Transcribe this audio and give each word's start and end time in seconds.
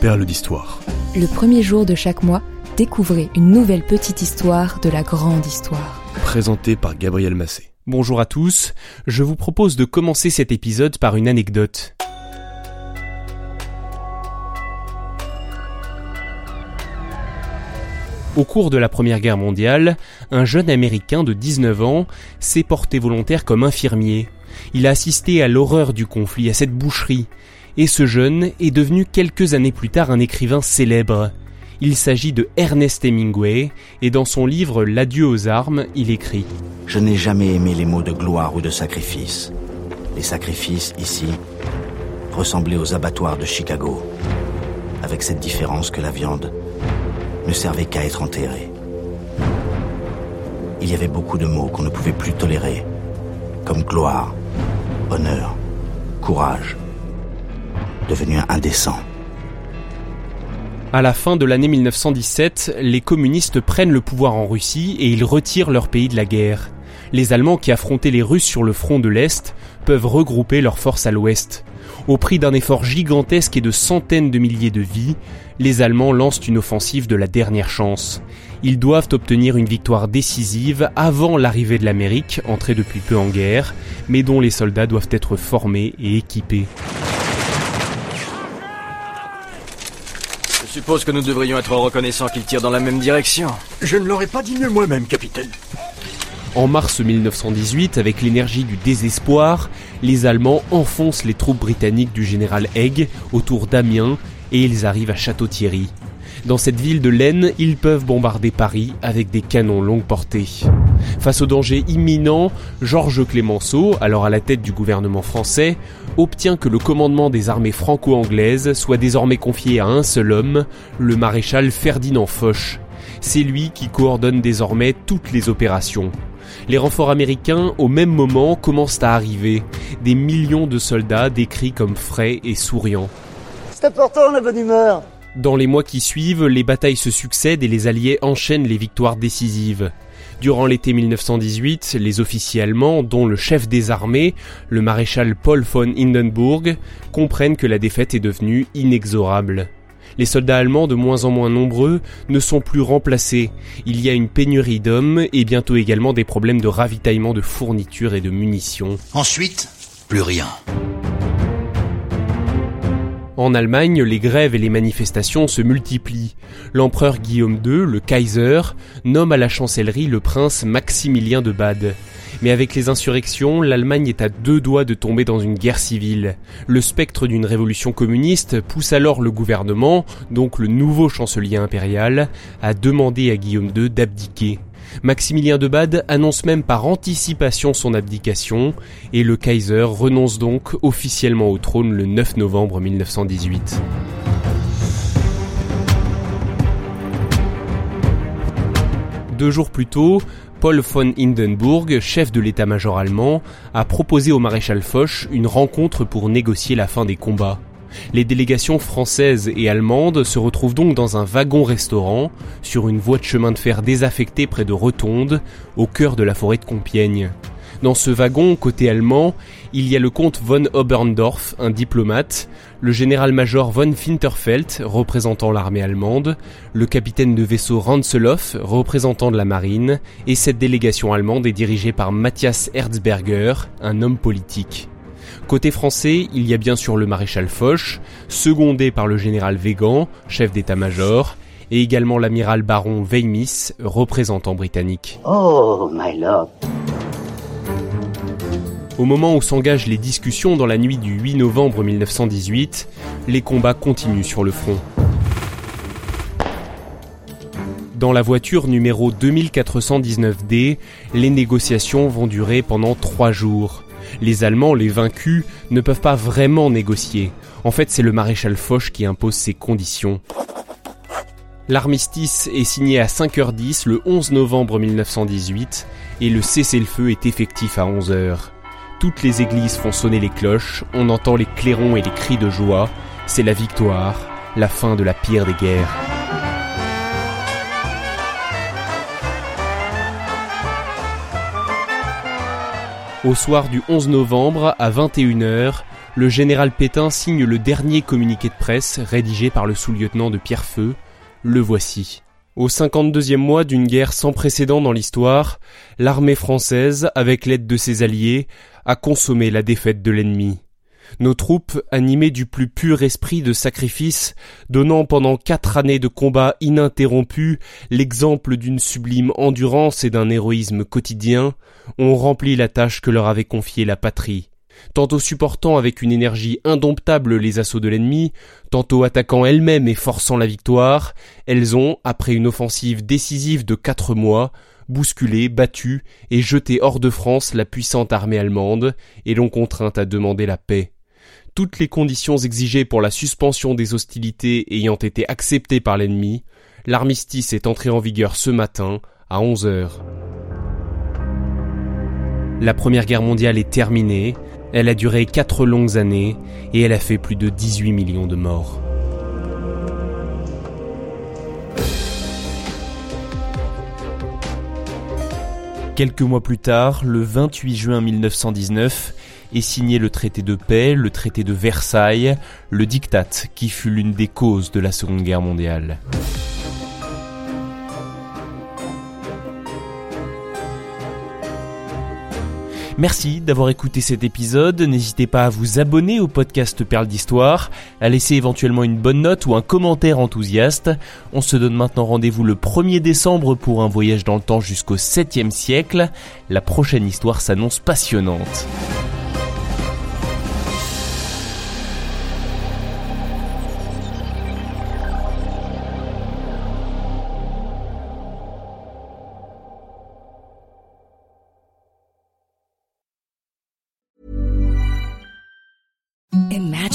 Perle 0.00 0.24
d'histoire. 0.24 0.78
Le 1.16 1.26
premier 1.26 1.60
jour 1.60 1.84
de 1.84 1.96
chaque 1.96 2.22
mois, 2.22 2.40
découvrez 2.76 3.30
une 3.34 3.50
nouvelle 3.50 3.84
petite 3.84 4.22
histoire 4.22 4.78
de 4.78 4.88
la 4.88 5.02
grande 5.02 5.44
histoire. 5.44 6.00
Présenté 6.22 6.76
par 6.76 6.96
Gabriel 6.96 7.34
Massé. 7.34 7.72
Bonjour 7.84 8.20
à 8.20 8.24
tous, 8.24 8.74
je 9.08 9.24
vous 9.24 9.34
propose 9.34 9.74
de 9.74 9.84
commencer 9.84 10.30
cet 10.30 10.52
épisode 10.52 10.98
par 10.98 11.16
une 11.16 11.26
anecdote. 11.26 11.96
Au 18.36 18.44
cours 18.44 18.70
de 18.70 18.78
la 18.78 18.88
Première 18.88 19.18
Guerre 19.18 19.36
mondiale, 19.36 19.96
un 20.30 20.44
jeune 20.44 20.70
Américain 20.70 21.24
de 21.24 21.32
19 21.32 21.82
ans 21.82 22.06
s'est 22.38 22.62
porté 22.62 23.00
volontaire 23.00 23.44
comme 23.44 23.64
infirmier. 23.64 24.28
Il 24.74 24.86
a 24.86 24.90
assisté 24.90 25.42
à 25.42 25.48
l'horreur 25.48 25.92
du 25.92 26.06
conflit, 26.06 26.48
à 26.48 26.54
cette 26.54 26.72
boucherie, 26.72 27.26
et 27.78 27.86
ce 27.86 28.06
jeune 28.06 28.50
est 28.58 28.72
devenu 28.72 29.06
quelques 29.06 29.54
années 29.54 29.70
plus 29.70 29.88
tard 29.88 30.10
un 30.10 30.18
écrivain 30.18 30.60
célèbre. 30.60 31.30
Il 31.80 31.94
s'agit 31.94 32.32
de 32.32 32.48
Ernest 32.56 33.04
Hemingway, 33.04 33.70
et 34.02 34.10
dans 34.10 34.24
son 34.24 34.46
livre 34.46 34.84
L'adieu 34.84 35.28
aux 35.28 35.46
armes, 35.46 35.86
il 35.94 36.10
écrit 36.10 36.44
Je 36.86 36.98
n'ai 36.98 37.14
jamais 37.14 37.54
aimé 37.54 37.74
les 37.74 37.84
mots 37.84 38.02
de 38.02 38.10
gloire 38.10 38.56
ou 38.56 38.60
de 38.60 38.68
sacrifice. 38.68 39.52
Les 40.16 40.22
sacrifices, 40.22 40.92
ici, 40.98 41.28
ressemblaient 42.32 42.76
aux 42.76 42.94
abattoirs 42.94 43.36
de 43.36 43.44
Chicago, 43.44 44.02
avec 45.04 45.22
cette 45.22 45.38
différence 45.38 45.92
que 45.92 46.00
la 46.00 46.10
viande 46.10 46.52
ne 47.46 47.52
servait 47.52 47.86
qu'à 47.86 48.04
être 48.04 48.22
enterrée. 48.22 48.72
Il 50.82 50.90
y 50.90 50.94
avait 50.94 51.06
beaucoup 51.06 51.38
de 51.38 51.46
mots 51.46 51.68
qu'on 51.68 51.84
ne 51.84 51.90
pouvait 51.90 52.12
plus 52.12 52.32
tolérer, 52.32 52.84
comme 53.64 53.84
gloire, 53.84 54.34
honneur, 55.10 55.54
courage, 56.20 56.76
devenu 58.08 58.38
indécent. 58.48 58.98
À 60.92 61.02
la 61.02 61.12
fin 61.12 61.36
de 61.36 61.44
l'année 61.44 61.68
1917, 61.68 62.76
les 62.80 63.02
communistes 63.02 63.60
prennent 63.60 63.92
le 63.92 64.00
pouvoir 64.00 64.34
en 64.34 64.46
Russie 64.46 64.96
et 64.98 65.08
ils 65.08 65.22
retirent 65.22 65.70
leur 65.70 65.88
pays 65.88 66.08
de 66.08 66.16
la 66.16 66.24
guerre. 66.24 66.70
Les 67.12 67.32
Allemands 67.34 67.58
qui 67.58 67.72
affrontaient 67.72 68.10
les 68.10 68.22
Russes 68.22 68.44
sur 68.44 68.62
le 68.62 68.72
front 68.72 68.98
de 68.98 69.08
l'Est 69.08 69.54
peuvent 69.84 70.06
regrouper 70.06 70.60
leurs 70.60 70.78
forces 70.78 71.06
à 71.06 71.10
l'Ouest. 71.10 71.64
Au 72.06 72.16
prix 72.16 72.38
d'un 72.38 72.54
effort 72.54 72.84
gigantesque 72.84 73.56
et 73.58 73.60
de 73.60 73.70
centaines 73.70 74.30
de 74.30 74.38
milliers 74.38 74.70
de 74.70 74.80
vies, 74.80 75.16
les 75.58 75.82
Allemands 75.82 76.12
lancent 76.12 76.46
une 76.48 76.58
offensive 76.58 77.06
de 77.06 77.16
la 77.16 77.26
dernière 77.26 77.68
chance. 77.68 78.22
Ils 78.62 78.78
doivent 78.78 79.08
obtenir 79.12 79.56
une 79.56 79.66
victoire 79.66 80.08
décisive 80.08 80.90
avant 80.96 81.36
l'arrivée 81.36 81.78
de 81.78 81.84
l'Amérique, 81.84 82.40
entrée 82.46 82.74
depuis 82.74 83.00
peu 83.00 83.16
en 83.16 83.28
guerre, 83.28 83.74
mais 84.08 84.22
dont 84.22 84.40
les 84.40 84.50
soldats 84.50 84.86
doivent 84.86 85.08
être 85.10 85.36
formés 85.36 85.94
et 85.98 86.16
équipés. 86.16 86.66
Suppose 90.78 91.04
que 91.04 91.10
nous 91.10 91.22
devrions 91.22 91.58
être 91.58 91.74
reconnaissants 91.74 92.28
qu'ils 92.28 92.44
tirent 92.44 92.60
dans 92.60 92.70
la 92.70 92.78
même 92.78 93.00
direction. 93.00 93.48
Je 93.82 93.96
ne 93.96 94.04
l'aurais 94.04 94.28
pas 94.28 94.44
dit 94.44 94.56
mieux 94.56 94.68
moi-même, 94.68 95.06
capitaine. 95.06 95.50
En 96.54 96.68
mars 96.68 97.00
1918, 97.00 97.98
avec 97.98 98.22
l'énergie 98.22 98.62
du 98.62 98.76
désespoir, 98.76 99.70
les 100.04 100.24
Allemands 100.24 100.62
enfoncent 100.70 101.24
les 101.24 101.34
troupes 101.34 101.58
britanniques 101.58 102.12
du 102.12 102.24
général 102.24 102.68
Haig 102.76 103.08
autour 103.32 103.66
d'Amiens 103.66 104.18
et 104.52 104.62
ils 104.62 104.86
arrivent 104.86 105.10
à 105.10 105.16
Château-Thierry. 105.16 105.88
Dans 106.44 106.58
cette 106.58 106.80
ville 106.80 107.00
de 107.00 107.08
l'Aisne, 107.08 107.50
ils 107.58 107.76
peuvent 107.76 108.04
bombarder 108.04 108.52
Paris 108.52 108.94
avec 109.02 109.30
des 109.30 109.42
canons 109.42 109.82
longue 109.82 110.04
portée. 110.04 110.46
Face 111.18 111.42
au 111.42 111.46
danger 111.46 111.84
imminent, 111.88 112.50
Georges 112.82 113.26
Clémenceau, 113.26 113.94
alors 114.00 114.24
à 114.24 114.30
la 114.30 114.40
tête 114.40 114.62
du 114.62 114.72
gouvernement 114.72 115.22
français, 115.22 115.76
obtient 116.16 116.56
que 116.56 116.68
le 116.68 116.78
commandement 116.78 117.30
des 117.30 117.48
armées 117.48 117.72
franco-anglaises 117.72 118.72
soit 118.72 118.96
désormais 118.96 119.36
confié 119.36 119.80
à 119.80 119.86
un 119.86 120.02
seul 120.02 120.32
homme, 120.32 120.64
le 120.98 121.16
maréchal 121.16 121.70
Ferdinand 121.70 122.26
Foch. 122.26 122.80
C'est 123.20 123.42
lui 123.42 123.70
qui 123.74 123.88
coordonne 123.88 124.40
désormais 124.40 124.94
toutes 125.06 125.32
les 125.32 125.48
opérations. 125.48 126.10
Les 126.68 126.78
renforts 126.78 127.10
américains, 127.10 127.72
au 127.78 127.88
même 127.88 128.10
moment, 128.10 128.54
commencent 128.54 129.02
à 129.02 129.14
arriver. 129.14 129.62
Des 130.02 130.14
millions 130.14 130.66
de 130.66 130.78
soldats 130.78 131.30
décrits 131.30 131.72
comme 131.72 131.96
frais 131.96 132.40
et 132.44 132.54
souriants. 132.54 133.08
C'est 133.70 133.86
important 133.86 134.30
la 134.32 134.40
bonne 134.40 134.58
humeur. 134.58 135.02
Dans 135.38 135.54
les 135.54 135.68
mois 135.68 135.84
qui 135.84 136.00
suivent, 136.00 136.46
les 136.46 136.64
batailles 136.64 136.96
se 136.96 137.12
succèdent 137.12 137.62
et 137.62 137.68
les 137.68 137.86
Alliés 137.86 138.18
enchaînent 138.22 138.66
les 138.66 138.76
victoires 138.76 139.14
décisives. 139.14 139.92
Durant 140.40 140.66
l'été 140.66 140.92
1918, 140.92 141.96
les 142.00 142.18
officiers 142.18 142.60
allemands, 142.60 143.04
dont 143.04 143.24
le 143.24 143.36
chef 143.36 143.68
des 143.68 143.92
armées, 143.92 144.34
le 144.68 144.82
maréchal 144.82 145.36
Paul 145.36 145.62
von 145.62 145.94
Hindenburg, 145.96 146.76
comprennent 147.12 147.56
que 147.56 147.68
la 147.68 147.78
défaite 147.78 148.14
est 148.14 148.20
devenue 148.20 148.66
inexorable. 148.74 149.68
Les 150.18 150.26
soldats 150.26 150.56
allemands, 150.56 150.88
de 150.88 150.96
moins 150.96 151.22
en 151.22 151.30
moins 151.30 151.50
nombreux, 151.50 152.00
ne 152.28 152.40
sont 152.40 152.60
plus 152.60 152.80
remplacés. 152.80 153.52
Il 153.86 154.00
y 154.00 154.10
a 154.10 154.14
une 154.14 154.28
pénurie 154.28 154.80
d'hommes 154.80 155.24
et 155.32 155.44
bientôt 155.44 155.76
également 155.76 156.14
des 156.14 156.24
problèmes 156.24 156.60
de 156.60 156.66
ravitaillement 156.66 157.32
de 157.32 157.42
fournitures 157.42 158.14
et 158.14 158.20
de 158.20 158.30
munitions. 158.30 158.98
Ensuite, 159.14 159.68
plus 160.08 160.22
rien. 160.22 160.48
En 163.38 163.54
Allemagne, 163.54 164.02
les 164.02 164.18
grèves 164.18 164.56
et 164.56 164.58
les 164.58 164.68
manifestations 164.68 165.46
se 165.46 165.62
multiplient. 165.62 166.34
L'empereur 166.72 167.20
Guillaume 167.20 167.60
II, 167.64 167.84
le 167.86 168.00
Kaiser, 168.00 168.62
nomme 169.04 169.30
à 169.30 169.36
la 169.36 169.48
chancellerie 169.48 170.08
le 170.08 170.18
prince 170.18 170.64
Maximilien 170.64 171.40
de 171.40 171.52
Bade. 171.52 171.94
Mais 172.42 172.50
avec 172.50 172.74
les 172.74 172.88
insurrections, 172.88 173.62
l'Allemagne 173.62 174.08
est 174.08 174.22
à 174.22 174.28
deux 174.28 174.60
doigts 174.60 174.84
de 174.84 174.94
tomber 174.94 175.24
dans 175.24 175.38
une 175.38 175.54
guerre 175.54 175.78
civile. 175.78 176.36
Le 176.66 176.80
spectre 176.80 177.28
d'une 177.28 177.46
révolution 177.46 177.92
communiste 177.92 178.60
pousse 178.60 178.92
alors 178.92 179.22
le 179.22 179.30
gouvernement, 179.30 180.04
donc 180.32 180.58
le 180.58 180.66
nouveau 180.66 181.08
chancelier 181.08 181.58
impérial, 181.58 182.30
à 182.60 182.74
demander 182.74 183.30
à 183.30 183.36
Guillaume 183.36 183.70
II 183.76 183.88
d'abdiquer. 183.88 184.58
Maximilien 185.02 185.58
de 185.58 185.68
Bade 185.68 186.04
annonce 186.08 186.44
même 186.44 186.62
par 186.62 186.86
anticipation 186.86 187.74
son 187.74 187.94
abdication 187.94 188.74
et 189.12 189.22
le 189.22 189.36
Kaiser 189.36 189.82
renonce 189.82 190.38
donc 190.38 190.74
officiellement 190.82 191.50
au 191.50 191.58
trône 191.58 191.92
le 191.92 192.06
9 192.06 192.36
novembre 192.36 192.80
1918. 192.80 193.82
Deux 199.38 199.50
jours 199.52 199.70
plus 199.70 199.86
tôt, 199.86 200.20
Paul 200.60 200.80
von 200.80 201.12
Hindenburg, 201.16 202.00
chef 202.00 202.32
de 202.32 202.40
l'état-major 202.40 202.98
allemand, 202.98 203.40
a 203.72 203.84
proposé 203.84 204.32
au 204.32 204.40
maréchal 204.40 204.82
Foch 204.82 205.28
une 205.30 205.46
rencontre 205.46 206.04
pour 206.04 206.28
négocier 206.28 206.74
la 206.74 206.88
fin 206.88 207.04
des 207.04 207.14
combats. 207.14 207.60
Les 208.12 208.24
délégations 208.24 208.78
françaises 208.78 209.50
et 209.54 209.68
allemandes 209.68 210.24
se 210.24 210.38
retrouvent 210.38 210.74
donc 210.74 210.94
dans 210.94 211.16
un 211.16 211.24
wagon-restaurant, 211.24 212.30
sur 212.62 212.88
une 212.88 212.98
voie 212.98 213.18
de 213.18 213.24
chemin 213.24 213.52
de 213.52 213.58
fer 213.58 213.82
désaffectée 213.82 214.46
près 214.46 214.64
de 214.64 214.72
Rotonde, 214.72 215.40
au 215.76 215.86
cœur 215.86 216.16
de 216.16 216.22
la 216.22 216.34
forêt 216.34 216.58
de 216.58 216.64
Compiègne. 216.64 217.30
Dans 217.82 217.94
ce 217.94 218.10
wagon, 218.10 218.56
côté 218.56 218.90
allemand, 218.90 219.36
il 219.72 219.86
y 219.86 219.94
a 219.94 220.00
le 220.00 220.10
comte 220.10 220.40
von 220.44 220.64
Oberndorf, 220.72 221.54
un 221.60 221.70
diplomate, 221.70 222.48
le 222.80 222.90
général-major 222.90 223.70
von 223.70 223.92
Finterfeld, 223.92 224.82
représentant 224.82 225.52
l'armée 225.52 225.82
allemande, 225.82 226.36
le 226.72 226.86
capitaine 226.86 227.36
de 227.36 227.44
vaisseau 227.44 227.78
Ranzeloff, 227.78 228.56
représentant 228.60 229.30
de 229.30 229.36
la 229.36 229.44
marine, 229.44 230.00
et 230.26 230.34
cette 230.34 230.58
délégation 230.58 231.12
allemande 231.12 231.46
est 231.46 231.52
dirigée 231.52 231.92
par 231.92 232.10
Matthias 232.10 232.68
Erzberger, 232.74 233.54
un 233.80 234.02
homme 234.02 234.18
politique. 234.18 234.88
Côté 235.46 235.70
français, 235.70 236.28
il 236.34 236.46
y 236.46 236.54
a 236.54 236.56
bien 236.56 236.76
sûr 236.76 236.96
le 236.96 237.06
maréchal 237.06 237.48
Foch, 237.48 238.00
secondé 238.28 238.90
par 238.90 239.06
le 239.06 239.16
général 239.16 239.56
Végan, 239.56 240.08
chef 240.28 240.52
d'état-major, 240.52 241.36
et 241.70 241.82
également 241.82 242.18
l'amiral 242.18 242.62
baron 242.62 243.02
Weymis, 243.02 243.72
représentant 243.82 244.54
britannique. 244.54 245.20
Oh, 245.24 245.90
my 245.92 246.18
lord. 246.18 246.50
Au 248.98 249.04
moment 249.04 249.36
où 249.36 249.42
s'engagent 249.42 249.86
les 249.86 249.98
discussions 249.98 250.56
dans 250.56 250.66
la 250.66 250.76
nuit 250.76 250.98
du 250.98 251.20
8 251.20 251.36
novembre 251.36 251.84
1918, 251.84 252.88
les 253.28 253.42
combats 253.42 253.74
continuent 253.74 254.24
sur 254.24 254.42
le 254.42 254.50
front. 254.50 254.76
Dans 257.94 258.12
la 258.12 258.22
voiture 258.22 258.68
numéro 258.68 259.10
2419D, 259.10 260.78
les 261.14 261.30
négociations 261.30 262.08
vont 262.08 262.26
durer 262.26 262.62
pendant 262.62 262.94
trois 262.94 263.32
jours. 263.32 263.84
Les 264.20 264.44
Allemands, 264.44 264.74
les 264.74 264.88
vaincus, 264.88 265.44
ne 265.70 265.80
peuvent 265.80 266.00
pas 266.00 266.14
vraiment 266.14 266.70
négocier. 266.70 267.32
En 267.64 267.70
fait, 267.70 267.90
c'est 267.90 268.02
le 268.02 268.12
maréchal 268.12 268.56
Foch 268.56 268.90
qui 268.90 269.04
impose 269.06 269.34
ses 269.34 269.54
conditions. 269.54 270.20
L'armistice 271.68 272.48
est 272.54 272.64
signé 272.64 272.98
à 272.98 273.06
5h10 273.06 273.86
le 273.86 274.00
11 274.06 274.32
novembre 274.32 274.78
1918 274.78 275.86
et 276.22 276.30
le 276.30 276.40
cessez-le-feu 276.40 277.10
est 277.10 277.26
effectif 277.26 277.78
à 277.78 277.84
11h. 277.84 278.38
Toutes 279.00 279.22
les 279.22 279.42
églises 279.42 279.76
font 279.76 279.92
sonner 279.92 280.18
les 280.18 280.30
cloches, 280.30 280.82
on 280.94 281.10
entend 281.10 281.36
les 281.36 281.46
clairons 281.46 281.94
et 281.96 282.02
les 282.02 282.10
cris 282.10 282.38
de 282.38 282.48
joie. 282.48 282.88
C'est 283.26 283.42
la 283.42 283.52
victoire, 283.52 284.18
la 284.56 284.68
fin 284.68 284.96
de 284.96 285.04
la 285.04 285.12
pire 285.14 285.44
des 285.44 285.52
guerres. 285.52 286.07
Au 293.28 293.34
soir 293.34 293.68
du 293.68 293.82
11 293.90 294.08
novembre, 294.08 294.74
à 294.78 294.90
21h, 294.90 295.82
le 296.14 296.28
général 296.30 296.70
Pétain 296.70 297.10
signe 297.10 297.44
le 297.44 297.58
dernier 297.58 298.00
communiqué 298.00 298.48
de 298.48 298.54
presse 298.58 298.98
rédigé 299.00 299.50
par 299.50 299.66
le 299.66 299.74
sous-lieutenant 299.74 300.30
de 300.30 300.38
Pierrefeu. 300.38 300.94
Le 301.42 301.60
voici. 301.60 302.22
Au 302.56 302.68
52e 302.68 303.36
mois 303.36 303.64
d'une 303.64 303.86
guerre 303.86 304.14
sans 304.14 304.32
précédent 304.32 304.80
dans 304.80 304.92
l'histoire, 304.92 305.60
l'armée 305.98 306.36
française, 306.36 307.10
avec 307.14 307.44
l'aide 307.44 307.66
de 307.66 307.76
ses 307.76 308.02
alliés, 308.02 308.46
a 308.86 308.96
consommé 308.96 309.50
la 309.50 309.62
défaite 309.62 310.00
de 310.00 310.10
l'ennemi. 310.10 310.60
Nos 311.20 311.34
troupes, 311.34 311.80
animées 311.90 312.30
du 312.30 312.46
plus 312.46 312.68
pur 312.68 313.02
esprit 313.02 313.42
de 313.42 313.52
sacrifice, 313.52 314.34
donnant 314.70 315.04
pendant 315.04 315.36
quatre 315.36 315.76
années 315.76 315.98
de 315.98 316.08
combats 316.08 316.56
ininterrompus 316.60 317.58
l'exemple 317.90 318.56
d'une 318.56 318.78
sublime 318.78 319.32
endurance 319.36 320.04
et 320.04 320.10
d'un 320.10 320.30
héroïsme 320.30 320.84
quotidien, 320.84 321.54
ont 321.98 322.14
rempli 322.14 322.56
la 322.56 322.68
tâche 322.68 323.00
que 323.00 323.10
leur 323.10 323.26
avait 323.26 323.44
confiée 323.44 323.84
la 323.84 323.96
patrie. 323.96 324.50
Tantôt 324.94 325.18
supportant 325.18 325.76
avec 325.76 326.02
une 326.02 326.12
énergie 326.12 326.60
indomptable 326.64 327.36
les 327.36 327.58
assauts 327.58 327.80
de 327.80 327.88
l'ennemi, 327.88 328.32
tantôt 328.70 329.02
attaquant 329.02 329.44
elles-mêmes 329.44 329.88
et 329.88 329.94
forçant 329.94 330.36
la 330.36 330.46
victoire, 330.46 331.14
elles 331.46 331.76
ont, 331.76 331.98
après 332.04 332.34
une 332.34 332.46
offensive 332.46 333.04
décisive 333.04 333.64
de 333.64 333.74
quatre 333.74 334.14
mois, 334.14 334.52
bousculé, 334.88 335.48
battu 335.48 336.04
et 336.30 336.42
jeté 336.42 336.78
hors 336.80 337.00
de 337.00 337.10
France 337.10 337.54
la 337.54 337.64
puissante 337.64 338.12
armée 338.12 338.38
allemande, 338.38 338.94
et 339.26 339.34
l'ont 339.34 339.48
contrainte 339.48 339.98
à 339.98 340.04
demander 340.04 340.46
la 340.46 340.56
paix 340.56 340.92
toutes 341.58 341.80
les 341.80 341.88
conditions 341.88 342.36
exigées 342.36 342.84
pour 342.84 343.00
la 343.00 343.10
suspension 343.10 343.74
des 343.74 343.92
hostilités 343.92 344.76
ayant 344.76 344.94
été 344.94 345.28
acceptées 345.28 345.80
par 345.80 345.96
l'ennemi, 345.96 346.44
l'armistice 346.86 347.52
est 347.52 347.66
entré 347.66 347.90
en 347.90 347.98
vigueur 347.98 348.36
ce 348.36 348.50
matin 348.50 349.00
à 349.28 349.40
11 349.40 349.66
heures. 349.66 350.04
La 352.60 352.74
Première 352.74 353.06
Guerre 353.06 353.22
mondiale 353.22 353.58
est 353.58 353.70
terminée, 353.70 354.36
elle 354.72 354.88
a 354.88 354.94
duré 354.94 355.26
quatre 355.26 355.66
longues 355.66 355.98
années 355.98 356.36
et 356.72 356.82
elle 356.82 356.92
a 356.92 357.00
fait 357.00 357.18
plus 357.18 357.34
de 357.34 357.48
18 357.48 357.90
millions 357.90 358.28
de 358.28 358.36
morts. 358.36 358.80
Quelques 365.96 366.22
mois 366.22 366.40
plus 366.40 366.58
tard, 366.58 367.02
le 367.04 367.20
28 367.20 367.74
juin 367.74 368.00
1919, 368.00 369.14
est 369.54 369.60
signé 369.60 369.98
le 369.98 370.10
traité 370.10 370.42
de 370.42 370.54
paix, 370.54 370.94
le 370.94 371.10
traité 371.10 371.44
de 371.44 371.52
Versailles, 371.52 372.36
le 372.70 372.86
diktat 372.86 373.48
qui 373.54 373.68
fut 373.68 373.90
l'une 373.90 374.12
des 374.12 374.28
causes 374.28 374.70
de 374.70 374.80
la 374.80 374.92
Seconde 374.92 375.22
Guerre 375.22 375.42
mondiale. 375.42 375.98
Merci 382.98 383.40
d'avoir 383.40 383.68
écouté 383.68 384.00
cet 384.00 384.24
épisode. 384.24 384.82
N'hésitez 384.82 385.28
pas 385.28 385.44
à 385.44 385.50
vous 385.50 385.78
abonner 385.78 386.18
au 386.18 386.26
podcast 386.26 386.82
Perles 386.82 387.06
d'Histoire, 387.06 387.70
à 388.00 388.08
laisser 388.08 388.34
éventuellement 388.34 388.82
une 388.82 388.96
bonne 388.96 389.22
note 389.22 389.46
ou 389.46 389.54
un 389.54 389.62
commentaire 389.62 390.18
enthousiaste. 390.18 390.90
On 391.32 391.40
se 391.40 391.56
donne 391.56 391.74
maintenant 391.74 392.06
rendez-vous 392.06 392.42
le 392.42 392.56
1er 392.56 392.98
décembre 392.98 393.54
pour 393.54 393.84
un 393.84 393.88
voyage 393.88 394.24
dans 394.24 394.34
le 394.34 394.40
temps 394.40 394.60
jusqu'au 394.60 394.96
7e 394.96 395.52
siècle. 395.52 396.10
La 396.50 396.60
prochaine 396.60 397.06
histoire 397.06 397.40
s'annonce 397.40 397.78
passionnante. 397.78 398.66